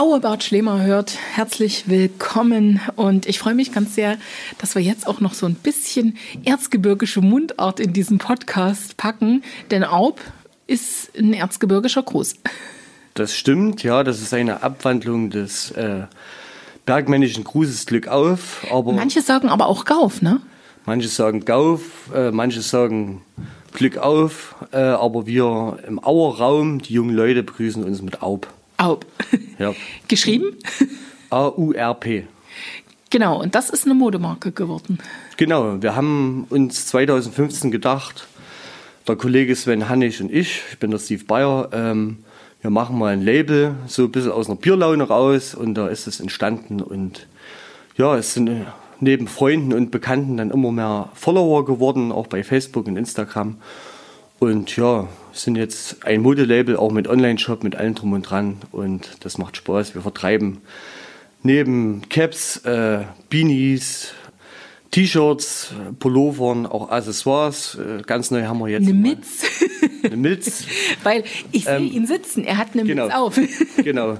Auebad 0.07 0.45
Schlemer 0.45 0.85
hört, 0.85 1.19
herzlich 1.35 1.89
willkommen 1.89 2.81
und 2.95 3.27
ich 3.27 3.41
freue 3.41 3.57
mich 3.57 3.73
ganz 3.73 3.97
sehr, 3.97 4.19
dass 4.59 4.77
wir 4.77 4.83
jetzt 4.83 5.09
auch 5.09 5.19
noch 5.19 5.35
so 5.35 5.47
ein 5.47 5.57
bisschen 5.57 6.17
erzgebirgische 6.45 7.21
Mundart 7.21 7.81
in 7.81 7.93
diesen 7.93 8.19
Podcast 8.19 8.97
packen, 8.97 9.43
denn 9.73 9.83
Aub 9.83 10.21
ist 10.69 11.11
ein 11.19 11.33
erzgebirgischer 11.33 12.05
Gruß. 12.05 12.37
Das 13.15 13.35
stimmt, 13.35 13.83
ja, 13.83 14.05
das 14.05 14.23
ist 14.23 14.33
eine 14.33 14.63
Abwandlung 14.63 15.31
des 15.31 15.73
äh, 15.73 16.05
bergmännischen 16.85 17.43
Grußes 17.43 17.87
Glück 17.87 18.07
auf, 18.07 18.65
aber 18.71 18.93
Manche 18.93 19.23
sagen 19.23 19.49
aber 19.49 19.67
auch 19.67 19.85
Gauf, 19.87 20.23
ne? 20.23 20.41
manche 20.85 21.09
sagen 21.09 21.45
Gauf, 21.45 21.81
äh, 22.15 22.31
manche 22.31 22.63
sagen 22.63 23.23
Glück 23.73 23.99
auf, 23.99 24.55
äh, 24.71 24.77
aber 24.77 25.27
wir 25.27 25.81
im 25.85 25.99
Auer 25.99 26.39
Raum, 26.39 26.81
die 26.81 26.93
jungen 26.93 27.17
Leute 27.17 27.43
begrüßen 27.43 27.83
uns 27.83 28.03
mit 28.03 28.23
Aub. 28.23 28.47
Aub. 28.77 29.07
Ja. 29.59 29.75
Geschrieben? 30.09 30.57
A-U-R-P. 31.31 32.27
Genau, 33.11 33.41
und 33.41 33.55
das 33.55 33.71
ist 33.71 33.85
eine 33.85 33.95
Modemarke 33.95 34.53
geworden. 34.53 34.99
Genau, 35.37 35.81
wir 35.81 35.95
haben 35.95 36.47
uns 36.51 36.87
2015 36.87 37.71
gedacht, 37.71 38.27
der 39.07 39.17
Kollege 39.17 39.55
Sven 39.55 39.89
Hannig 39.89 40.21
und 40.21 40.33
ich, 40.33 40.63
ich 40.73 40.79
bin 40.79 40.91
der 40.91 40.99
Steve 40.99 41.25
Bayer, 41.25 41.71
ähm, 41.73 42.19
wir 42.61 42.71
machen 42.71 42.99
mal 42.99 43.13
ein 43.13 43.23
Label, 43.23 43.75
so 43.87 44.05
ein 44.05 44.11
bisschen 44.11 44.33
aus 44.33 44.49
einer 44.49 44.57
Bierlaune 44.57 45.05
raus 45.05 45.55
und 45.55 45.75
da 45.75 45.87
ist 45.87 46.09
es 46.09 46.19
entstanden 46.19 46.81
und 46.81 47.29
ja, 47.97 48.17
es 48.17 48.35
sind 48.35 48.49
äh, 48.49 48.65
neben 48.99 49.29
Freunden 49.29 49.73
und 49.73 49.91
Bekannten 49.91 50.37
dann 50.37 50.51
immer 50.51 50.73
mehr 50.73 51.11
Follower 51.15 51.65
geworden, 51.65 52.11
auch 52.11 52.27
bei 52.27 52.43
Facebook 52.43 52.87
und 52.89 52.97
Instagram 52.97 53.57
und 54.39 54.77
ja, 54.77 55.09
sind 55.33 55.57
jetzt 55.57 56.05
ein 56.05 56.23
Modelabel, 56.23 56.77
auch 56.77 56.93
mit 56.93 57.09
Online-Shop, 57.09 57.63
mit 57.63 57.77
allem 57.77 57.95
drum 57.95 58.13
und 58.13 58.23
dran 58.23 58.59
und 58.73 59.09
das 59.21 59.39
macht 59.39 59.57
Spaß, 59.57 59.95
wir 59.95 60.03
vertreiben 60.03 60.61
neben 61.43 62.03
Caps, 62.09 62.59
äh, 62.65 63.05
Beanies, 63.31 64.13
T-Shirts, 64.91 65.73
Pullovern, 65.99 66.67
auch 66.67 66.91
Accessoires. 66.91 67.77
Äh, 67.77 68.03
ganz 68.03 68.31
neu 68.31 68.45
haben 68.45 68.59
wir 68.61 68.69
jetzt 68.69 68.89
Eine 68.89 68.95
Mitz. 68.95 69.45
eine 70.03 70.17
Milz. 70.17 70.65
Weil 71.03 71.25
ich 71.53 71.65
sehe 71.65 71.79
ihn 71.79 72.07
sitzen, 72.07 72.45
er 72.45 72.59
hat 72.59 72.69
eine 72.75 72.85
genau. 72.85 73.05
Mitz 73.05 73.15
auf. 73.15 73.41
genau. 73.85 74.19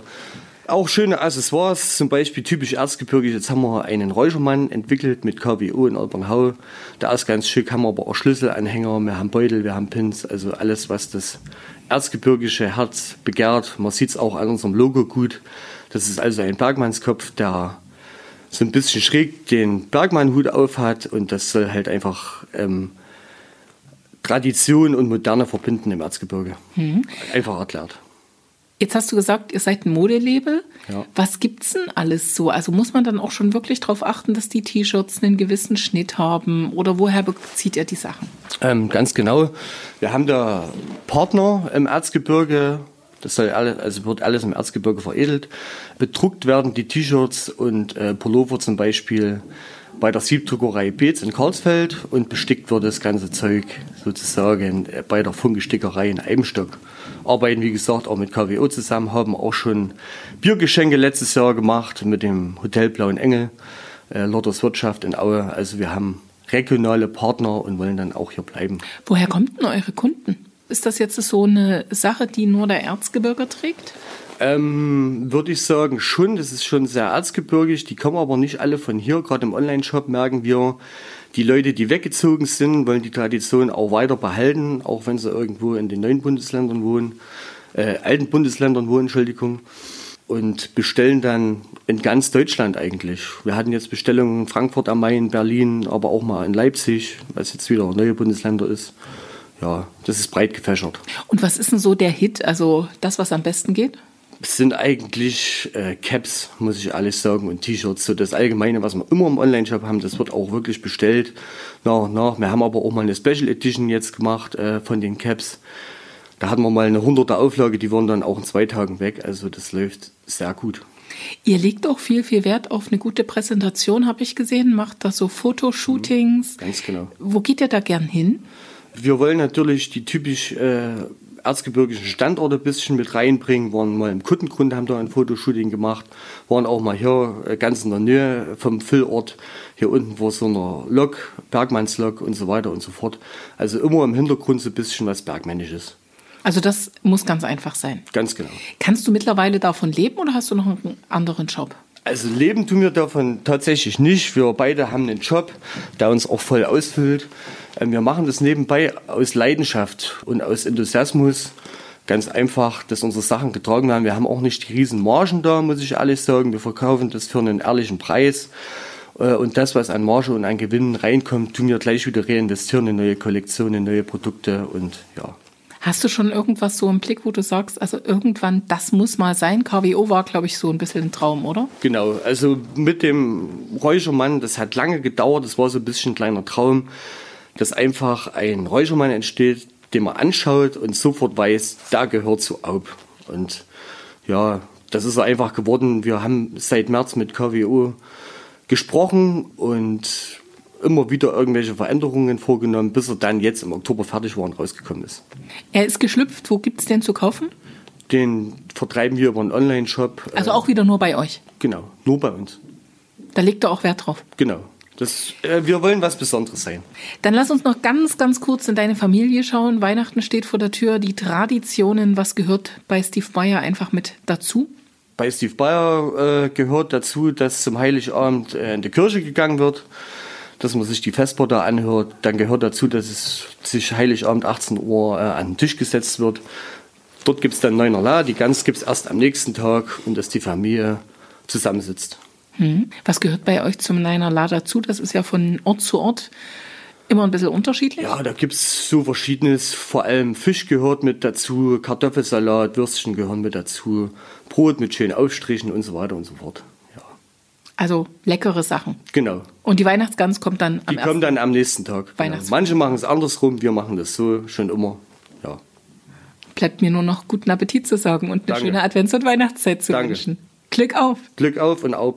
Auch 0.69 0.89
schöne 0.89 1.21
Accessoires, 1.21 1.97
zum 1.97 2.09
Beispiel 2.09 2.43
typisch 2.43 2.73
erzgebirgig. 2.73 3.33
Jetzt 3.33 3.51
haben 3.51 3.63
wir 3.63 3.85
einen 3.85 4.11
Räuchermann 4.11 4.69
entwickelt 4.73 5.25
mit 5.25 5.41
KBO 5.41 5.87
in 5.87 5.97
Albernhau. 5.97 6.55
Der 7.01 7.13
ist 7.13 7.25
ganz 7.25 7.47
schick, 7.47 7.71
haben 7.71 7.83
wir 7.83 7.89
aber 7.89 8.09
auch 8.09 8.17
Schlüsselanhänger, 8.17 8.99
wir 8.99 9.17
haben 9.17 9.31
Beutel, 9.31 9.63
wir 9.63 9.77
haben 9.77 9.89
Pins, 9.91 10.27
also 10.27 10.53
alles, 10.53 10.91
was 10.91 11.09
das 11.11 11.39
erzgebirgische 11.89 12.77
Herz 12.77 13.15
begehrt. 13.23 13.79
Man 13.79 13.93
sieht 13.93 14.09
es 14.09 14.17
auch 14.17 14.35
an 14.35 14.49
unserem 14.49 14.75
Logo 14.75 15.05
gut. 15.05 15.41
Das 15.91 16.09
ist 16.09 16.19
also 16.19 16.43
ein 16.43 16.57
Bergmannskopf, 16.57 17.31
der 17.31 17.79
so 18.51 18.65
ein 18.65 18.73
bisschen 18.73 19.03
schräg 19.03 19.47
den 19.47 19.89
Bergmannhut 19.89 20.49
aufhat 20.49 21.07
und 21.07 21.31
das 21.31 21.53
soll 21.53 21.71
halt 21.71 21.89
einfach 21.89 22.45
ähm, 22.55 22.91
Tradition 24.25 24.97
und 24.97 25.09
Moderne 25.09 25.47
verbinden 25.47 25.93
im 25.93 26.01
Erzgebirge. 26.01 26.57
Einfach 27.33 27.61
erklärt. 27.61 28.01
Jetzt 28.79 28.95
hast 28.95 29.11
du 29.11 29.17
gesagt, 29.17 29.53
ihr 29.53 29.61
seid 29.61 29.87
ein 29.87 29.93
Modelabel. 29.93 30.63
Ja. 30.89 31.07
Was 31.15 31.41
gibt's 31.41 31.73
denn 31.73 31.91
alles 31.95 32.35
so? 32.35 32.51
Also 32.51 32.73
muss 32.73 32.93
man 32.93 33.05
dann 33.05 33.19
auch 33.19 33.31
schon 33.31 33.55
wirklich 33.55 33.81
darauf 33.81 34.05
achten, 34.05 34.35
dass 34.35 34.51
die 34.51 34.61
T-Shirts 34.61 35.23
einen 35.23 35.39
gewissen 35.39 35.79
Schnitt 35.79 36.19
haben? 36.19 36.73
Oder 36.75 36.99
woher 36.99 37.23
bezieht 37.23 37.77
ihr 37.77 37.87
die 37.87 37.95
Sachen? 37.95 38.29
Ähm, 38.61 38.91
ganz 38.91 39.15
genau. 39.15 39.51
Wir 40.01 40.13
haben 40.13 40.27
da 40.27 40.69
Partner 41.07 41.71
im 41.75 41.87
Erzgebirge. 41.87 42.81
Das 43.23 43.37
soll 43.37 43.49
alles, 43.49 43.79
also 43.79 44.05
wird 44.05 44.21
alles 44.21 44.45
im 44.45 44.53
Erzgebirge 44.53 45.01
veredelt. 45.01 45.49
Bedruckt 45.99 46.45
werden 46.45 46.75
die 46.75 46.87
T-Shirts 46.87 47.49
und 47.49 47.97
äh, 47.97 48.13
Pullover 48.13 48.59
zum 48.59 48.77
Beispiel 48.77 49.41
bei 49.99 50.13
der 50.13 50.21
Siebdruckerei 50.21 50.91
Beetz 50.91 51.23
in 51.23 51.33
Karlsfeld 51.33 52.05
und 52.11 52.29
bestickt 52.29 52.71
wird 52.71 52.85
das 52.85 53.01
ganze 53.01 53.31
Zeug 53.31 53.65
sozusagen 54.05 54.85
äh, 54.87 55.03
bei 55.07 55.23
der 55.23 55.33
Funkestickerei 55.33 56.11
in 56.11 56.21
Eibenstock. 56.21 56.79
Arbeiten, 57.27 57.63
wie 57.63 57.73
gesagt, 57.73 58.09
auch 58.09 58.17
mit 58.17 58.33
KWO 58.33 58.69
zusammen, 58.69 59.13
haben 59.13 59.35
auch 59.35 59.53
schon 59.53 59.93
Biergeschenke 60.41 60.97
letztes 60.97 61.35
Jahr 61.35 61.55
gemacht 61.55 62.05
mit 62.05 62.23
dem 62.23 62.61
Hotel 62.63 62.89
Blauen 62.89 63.19
Engel, 63.19 63.51
äh, 64.11 64.25
Lotters 64.25 64.63
Wirtschaft 64.63 65.05
in 65.05 65.15
Aue. 65.15 65.53
Also 65.53 65.79
wir 65.79 65.95
haben 65.95 66.21
regionale 66.51 67.09
Partner 67.09 67.65
und 67.65 67.79
wollen 67.79 67.97
dann 67.97 68.13
auch 68.13 68.33
hier 68.33 68.45
bleiben. 68.45 68.79
Woher 69.05 69.27
kommt 69.27 69.59
denn 69.59 69.67
eure 69.67 69.93
Kunden? 69.93 70.47
Ist 70.69 70.87
das 70.87 70.99
jetzt 70.99 71.21
so 71.21 71.45
eine 71.45 71.85
Sache, 71.91 72.27
die 72.27 72.47
nur 72.47 72.67
der 72.67 72.83
Erzgebirger 72.83 73.49
trägt? 73.49 73.93
Ähm, 74.41 75.33
Würde 75.33 75.53
ich 75.53 75.63
sagen, 75.63 76.01
schon. 76.01 76.37
Das 76.37 76.53
ist 76.53 76.65
schon 76.65 76.87
sehr 76.87 77.07
erzgebirgig. 77.07 77.85
Die 77.85 77.97
kommen 77.97 78.17
aber 78.17 78.37
nicht 78.37 78.61
alle 78.61 78.79
von 78.79 78.99
hier. 78.99 79.23
Gerade 79.23 79.47
im 79.47 79.55
Online-Shop 79.55 80.09
merken 80.09 80.45
wir, 80.45 80.77
die 81.37 81.43
Leute, 81.43 81.75
die 81.75 81.91
weggezogen 81.91 82.47
sind, 82.47 82.87
wollen 82.87 83.03
die 83.03 83.11
Tradition 83.11 83.69
auch 83.71 83.91
weiter 83.91 84.17
behalten, 84.17 84.81
auch 84.83 85.07
wenn 85.07 85.19
sie 85.19 85.29
irgendwo 85.29 85.75
in 85.75 85.89
den 85.89 86.01
neuen 86.01 86.23
Bundesländern 86.23 86.83
wohnen, 86.83 87.21
äh, 87.75 87.99
alten 88.03 88.29
Bundesländern 88.29 88.89
wohnen, 88.89 89.03
Entschuldigung. 89.03 89.61
Und 90.29 90.75
bestellen 90.75 91.21
dann 91.21 91.61
in 91.87 92.03
ganz 92.03 92.33
Deutschland 92.33 92.77
eigentlich. 92.77 93.21
Wir 93.45 93.55
hatten 93.55 93.71
jetzt 93.71 93.91
Bestellungen 93.91 94.41
in 94.41 94.49
Frankfurt 94.49 94.89
am 94.89 94.99
Main, 94.99 95.31
Berlin, 95.31 95.87
aber 95.87 96.09
auch 96.09 96.23
mal 96.23 96.45
in 96.45 96.53
Leipzig, 96.53 97.19
was 97.35 97.53
jetzt 97.53 97.71
wieder 97.71 97.85
neue 97.93 98.15
Bundesländer 98.15 98.67
ist. 98.67 98.93
Ja, 99.61 99.87
das 100.05 100.19
ist 100.19 100.29
breit 100.33 100.53
gefächert. 100.53 100.99
Und 101.29 101.43
was 101.43 101.59
ist 101.59 101.71
denn 101.71 101.79
so 101.79 101.95
der 101.95 102.11
Hit? 102.11 102.45
Also 102.45 102.89
das, 103.01 103.19
was 103.19 103.31
am 103.31 103.43
besten 103.43 103.73
geht? 103.73 103.99
Es 104.41 104.57
sind 104.57 104.75
eigentlich 104.75 105.71
äh, 105.75 105.97
Caps, 105.97 106.51
muss 106.59 106.79
ich 106.79 106.95
alles 106.95 107.23
sagen, 107.23 107.49
und 107.49 107.63
T-Shirts. 107.63 108.05
So 108.05 108.15
das 108.15 108.35
Allgemeine, 108.35 108.83
was 108.83 108.95
wir 108.95 109.07
immer 109.11 109.27
im 109.27 109.39
Online-Shop 109.39 109.83
haben, 109.83 110.01
das 110.01 110.19
wird 110.19 110.33
auch 110.33 110.53
wirklich 110.53 110.83
bestellt. 110.83 111.33
Nach 111.85 112.03
und 112.03 112.15
nach. 112.15 112.39
Wir 112.39 112.51
haben 112.51 112.63
aber 112.63 112.81
auch 112.81 112.93
mal 112.93 113.03
eine 113.03 113.15
Special 113.15 113.49
Edition 113.49 113.89
jetzt 113.89 114.17
gemacht 114.17 114.55
äh, 114.55 114.81
von 114.81 115.01
den 115.01 115.17
Caps. 115.17 115.59
Da 116.39 116.51
hatten 116.51 116.63
wir 116.63 116.71
mal 116.71 116.87
eine 116.87 116.99
100er 116.99 117.35
Auflage, 117.35 117.79
die 117.79 117.91
waren 117.91 118.07
dann 118.07 118.23
auch 118.23 118.37
in 118.37 118.45
zwei 118.45 118.67
Tagen 118.67 119.01
weg. 119.01 119.25
Also 119.25 119.49
das 119.49 119.73
läuft 119.73 120.11
sehr 120.27 120.53
gut. 120.53 120.83
Ihr 121.45 121.57
legt 121.57 121.87
auch 121.87 121.99
viel, 121.99 122.23
viel 122.23 122.45
Wert 122.45 122.71
auf 122.71 122.89
eine 122.89 122.99
gute 122.99 123.25
Präsentation, 123.25 124.07
habe 124.07 124.23
ich 124.23 124.37
gesehen. 124.37 124.75
Macht 124.75 125.05
da 125.05 125.13
so 125.13 125.29
Fotoshootings. 125.29 126.59
Ganz 126.59 126.83
genau. 126.83 127.09
Wo 127.19 127.41
geht 127.41 127.63
ihr 127.63 127.69
da 127.69 127.81
gern 127.81 128.03
hin? 128.03 128.41
Wir 128.95 129.19
wollen 129.19 129.39
natürlich 129.39 129.91
die 129.91 130.05
typisch 130.05 130.53
äh, 130.53 130.95
erzgebirgischen 131.47 132.07
Standorte 132.07 132.57
ein 132.57 132.63
bisschen 132.63 132.97
mit 132.97 133.15
reinbringen. 133.15 133.73
Waren 133.73 133.97
mal 133.97 134.13
im 134.13 134.23
Kuttengrund, 134.23 134.75
haben 134.75 134.87
da 134.87 134.99
ein 134.99 135.09
Fotoshooting 135.09 135.71
gemacht. 135.71 136.05
Waren 136.49 136.67
auch 136.67 136.81
mal 136.81 136.97
hier 136.97 137.43
äh, 137.47 137.57
ganz 137.57 137.85
in 137.85 137.91
der 137.91 138.01
Nähe 138.01 138.57
vom 138.59 138.81
Füllort. 138.81 139.37
Hier 139.77 139.91
unten 139.91 140.19
war 140.21 140.31
so 140.31 140.47
eine 140.47 140.85
Lok, 140.95 141.33
Bergmannslok 141.51 142.21
und 142.21 142.35
so 142.35 142.49
weiter 142.49 142.71
und 142.71 142.83
so 142.83 142.91
fort. 142.91 143.19
Also 143.57 143.81
immer 143.81 144.05
im 144.05 144.15
Hintergrund 144.15 144.61
so 144.61 144.71
ein 144.71 144.75
bisschen 144.75 145.07
was 145.07 145.23
Bergmännisches. 145.23 145.97
Also 146.43 146.61
das 146.61 146.93
muss 147.03 147.25
ganz 147.25 147.43
einfach 147.43 147.75
sein. 147.75 148.03
Ganz 148.13 148.35
genau. 148.35 148.51
Kannst 148.79 149.07
du 149.09 149.11
mittlerweile 149.11 149.59
davon 149.59 149.91
leben 149.91 150.19
oder 150.19 150.33
hast 150.33 150.51
du 150.51 150.55
noch 150.55 150.67
einen 150.67 150.97
anderen 151.09 151.47
Job? 151.47 151.75
Also 152.05 152.29
leben 152.29 152.69
tun 152.69 152.83
wir 152.83 152.93
davon 152.93 153.43
tatsächlich 153.43 153.99
nicht. 153.99 154.37
Wir 154.37 154.53
beide 154.53 154.93
haben 154.93 155.09
einen 155.09 155.19
Job, 155.19 155.51
der 155.99 156.09
uns 156.09 156.25
auch 156.31 156.41
voll 156.41 156.65
ausfüllt. 156.65 157.27
Ähm, 157.79 157.93
Wir 157.93 158.01
machen 158.01 158.27
das 158.27 158.41
nebenbei 158.41 158.93
aus 159.07 159.35
Leidenschaft 159.35 160.17
und 160.25 160.43
aus 160.43 160.67
Enthusiasmus. 160.67 161.53
Ganz 162.07 162.29
einfach, 162.29 162.85
dass 162.85 163.03
unsere 163.03 163.23
Sachen 163.23 163.53
getragen 163.53 163.89
werden. 163.89 164.05
Wir 164.05 164.15
haben 164.15 164.27
auch 164.29 164.41
nicht 164.41 164.69
die 164.69 164.75
riesen 164.75 165.03
Margen 165.03 165.43
da, 165.43 165.61
muss 165.61 165.81
ich 165.83 165.93
ehrlich 165.93 166.21
sagen. 166.21 166.53
Wir 166.53 166.61
verkaufen 166.61 167.11
das 167.11 167.27
für 167.27 167.41
einen 167.41 167.59
ehrlichen 167.61 167.99
Preis. 167.99 168.49
Äh, 169.19 169.35
Und 169.35 169.57
das, 169.57 169.75
was 169.75 169.91
an 169.91 170.05
Marge 170.05 170.33
und 170.33 170.45
an 170.45 170.57
Gewinnen 170.57 170.95
reinkommt, 170.95 171.57
tun 171.57 171.69
wir 171.69 171.79
gleich 171.79 172.07
wieder 172.07 172.29
reinvestieren 172.29 172.87
in 172.87 172.97
neue 172.97 173.17
Kollektionen, 173.17 173.75
in 173.75 173.85
neue 173.85 174.05
Produkte 174.05 174.67
und 174.67 174.99
ja. 175.17 175.35
Hast 175.81 176.03
du 176.03 176.09
schon 176.09 176.33
irgendwas 176.33 176.79
so 176.79 176.89
im 176.91 176.99
Blick, 176.99 177.25
wo 177.25 177.31
du 177.31 177.43
sagst, 177.43 177.81
also 177.81 177.99
irgendwann, 178.03 178.63
das 178.67 178.91
muss 178.91 179.19
mal 179.19 179.37
sein? 179.37 179.63
KWO 179.63 180.09
war, 180.09 180.25
glaube 180.25 180.47
ich, 180.47 180.59
so 180.59 180.69
ein 180.71 180.79
bisschen 180.79 181.05
ein 181.05 181.13
Traum, 181.13 181.47
oder? 181.47 181.69
Genau, 181.81 182.19
also 182.25 182.59
mit 182.75 183.05
dem 183.05 183.49
Räuchermann, 183.81 184.41
das 184.41 184.59
hat 184.59 184.75
lange 184.75 185.01
gedauert, 185.01 185.45
das 185.45 185.59
war 185.59 185.71
so 185.71 185.79
ein 185.79 185.85
bisschen 185.85 186.13
ein 186.13 186.15
kleiner 186.17 186.45
Traum, 186.45 186.89
dass 187.59 187.73
einfach 187.73 188.35
ein 188.35 188.67
Räuchermann 188.67 189.11
entsteht, 189.11 189.69
den 189.95 190.05
man 190.05 190.17
anschaut 190.17 190.77
und 190.77 190.95
sofort 190.97 191.37
weiß, 191.37 191.79
da 191.91 192.07
gehört 192.07 192.41
zu 192.41 192.65
Aub. 192.65 192.97
Und 193.29 193.65
ja, 194.27 194.61
das 194.91 195.05
ist 195.05 195.19
einfach 195.19 195.53
geworden. 195.53 196.05
Wir 196.05 196.23
haben 196.23 196.55
seit 196.57 196.89
März 196.89 197.17
mit 197.17 197.35
KWO 197.35 197.95
gesprochen 198.69 199.47
und 199.57 200.41
immer 200.83 201.11
wieder 201.11 201.33
irgendwelche 201.33 201.75
Veränderungen 201.75 202.39
vorgenommen, 202.39 202.93
bis 202.93 203.09
er 203.09 203.17
dann 203.17 203.41
jetzt 203.41 203.63
im 203.63 203.73
Oktober 203.73 204.05
fertig 204.05 204.37
war 204.37 204.45
und 204.45 204.59
rausgekommen 204.59 205.05
ist. 205.05 205.25
Er 205.73 205.87
ist 205.87 206.01
geschlüpft. 206.01 206.51
Wo 206.51 206.59
gibt's 206.59 206.85
den 206.85 207.03
zu 207.03 207.13
kaufen? 207.13 207.51
Den 208.13 208.55
vertreiben 208.75 209.19
wir 209.19 209.29
über 209.29 209.41
einen 209.41 209.53
Online-Shop. 209.53 210.23
Also 210.35 210.51
äh, 210.51 210.55
auch 210.55 210.69
wieder 210.69 210.85
nur 210.85 210.99
bei 210.99 211.17
euch. 211.17 211.41
Genau, 211.59 211.85
nur 212.05 212.21
bei 212.21 212.31
uns. 212.31 212.61
Da 213.35 213.43
legt 213.43 213.65
er 213.65 213.71
auch 213.71 213.83
Wert 213.83 214.07
drauf. 214.07 214.25
Genau. 214.37 214.61
Das, 214.97 215.35
äh, 215.43 215.63
wir 215.65 215.83
wollen 215.83 216.01
was 216.01 216.17
Besonderes 216.17 216.63
sein. 216.63 216.83
Dann 217.23 217.35
lass 217.35 217.51
uns 217.51 217.65
noch 217.65 217.83
ganz, 217.83 218.17
ganz 218.17 218.41
kurz 218.41 218.67
in 218.69 218.75
deine 218.75 218.97
Familie 218.97 219.45
schauen. 219.45 219.83
Weihnachten 219.83 220.23
steht 220.23 220.47
vor 220.47 220.59
der 220.59 220.71
Tür. 220.71 220.99
Die 220.99 221.15
Traditionen, 221.15 222.17
was 222.17 222.35
gehört 222.35 222.73
bei 222.89 223.03
Steve 223.03 223.27
Bayer 223.33 223.61
einfach 223.61 223.93
mit 223.93 224.15
dazu? 224.25 224.69
Bei 225.17 225.31
Steve 225.31 225.55
Bayer 225.55 226.45
äh, 226.45 226.49
gehört 226.49 226.93
dazu, 226.93 227.31
dass 227.31 227.63
zum 227.63 227.79
Heiligabend 227.79 228.55
äh, 228.55 228.75
in 228.75 228.83
die 228.83 228.91
Kirche 228.91 229.23
gegangen 229.23 229.59
wird, 229.59 229.85
dass 230.59 230.75
man 230.75 230.85
sich 230.85 231.03
die 231.03 231.13
Vesper 231.13 231.47
da 231.47 231.61
anhört. 231.61 232.15
Dann 232.23 232.39
gehört 232.39 232.63
dazu, 232.63 232.87
dass 232.87 233.11
es 233.11 233.47
sich 233.63 233.93
Heiligabend 233.93 234.45
18 234.45 234.79
Uhr 234.79 235.19
äh, 235.19 235.23
an 235.23 235.49
den 235.49 235.57
Tisch 235.57 235.77
gesetzt 235.77 236.21
wird. 236.21 236.41
Dort 237.25 237.41
gibt 237.41 237.55
es 237.55 237.61
dann 237.61 237.77
Neunerla, 237.77 238.23
die 238.23 238.35
Gans 238.35 238.65
gibt 238.65 238.79
es 238.79 238.85
erst 238.85 239.11
am 239.11 239.19
nächsten 239.19 239.53
Tag 239.53 240.01
und 240.07 240.17
dass 240.17 240.29
die 240.29 240.41
Familie 240.41 240.99
zusammensitzt. 241.49 242.19
Hm. 242.57 242.91
Was 243.05 243.21
gehört 243.21 243.45
bei 243.45 243.63
euch 243.63 243.79
zum 243.79 244.01
Neinerla 244.03 244.49
dazu? 244.49 244.81
Das 244.81 244.99
ist 245.01 245.13
ja 245.13 245.23
von 245.23 245.61
Ort 245.65 245.81
zu 245.81 245.99
Ort 246.01 246.31
immer 247.09 247.23
ein 247.25 247.31
bisschen 247.31 247.49
unterschiedlich. 247.49 248.05
Ja, 248.05 248.23
da 248.23 248.33
gibt 248.33 248.53
es 248.55 248.89
so 248.89 249.05
verschiedenes. 249.05 249.73
Vor 249.75 250.05
allem 250.05 250.35
Fisch 250.35 250.67
gehört 250.67 251.03
mit 251.05 251.23
dazu, 251.23 251.79
Kartoffelsalat, 251.81 252.77
Würstchen 252.77 253.15
gehören 253.15 253.43
mit 253.43 253.55
dazu, 253.55 254.11
Brot 254.49 254.81
mit 254.81 254.95
schönen 254.95 255.13
Aufstrichen 255.13 255.71
und 255.71 255.83
so 255.83 255.95
weiter 255.95 256.17
und 256.17 256.25
so 256.25 256.35
fort. 256.35 256.65
Ja, 256.97 257.03
Also 257.77 258.07
leckere 258.25 258.63
Sachen. 258.65 258.97
genau. 259.13 259.43
Und 259.63 259.79
die 259.79 259.85
Weihnachtsgans 259.85 260.41
kommt 260.41 260.61
dann 260.61 260.81
am 260.87 260.97
Die 260.97 261.03
kommen 261.03 261.21
dann 261.21 261.39
am 261.39 261.51
nächsten 261.53 261.85
Tag. 261.85 262.07
Genau. 262.07 262.19
Weihnachts- 262.19 262.51
Manche 262.51 262.75
machen 262.75 262.95
es 262.95 263.05
andersrum, 263.05 263.63
wir 263.63 263.71
machen 263.73 263.97
das 263.97 264.15
so 264.17 264.49
schon 264.49 264.69
immer. 264.71 264.97
Ja. 265.45 265.59
Bleibt 266.57 266.83
mir 266.83 266.91
nur 266.91 267.03
noch 267.03 267.29
guten 267.29 267.51
Appetit 267.51 267.87
zu 267.87 267.97
sagen 267.99 268.31
und 268.31 268.39
eine 268.45 268.47
Danke. 268.47 268.63
schöne 268.63 268.83
Advents- 268.83 269.15
und 269.15 269.25
Weihnachtszeit 269.25 269.83
zu 269.83 269.93
Danke. 269.93 270.09
wünschen. 270.11 270.39
Glück 270.71 270.97
auf! 270.97 271.19
Glück 271.37 271.59
auf 271.59 271.85
und 271.85 271.95
auf. 271.95 272.17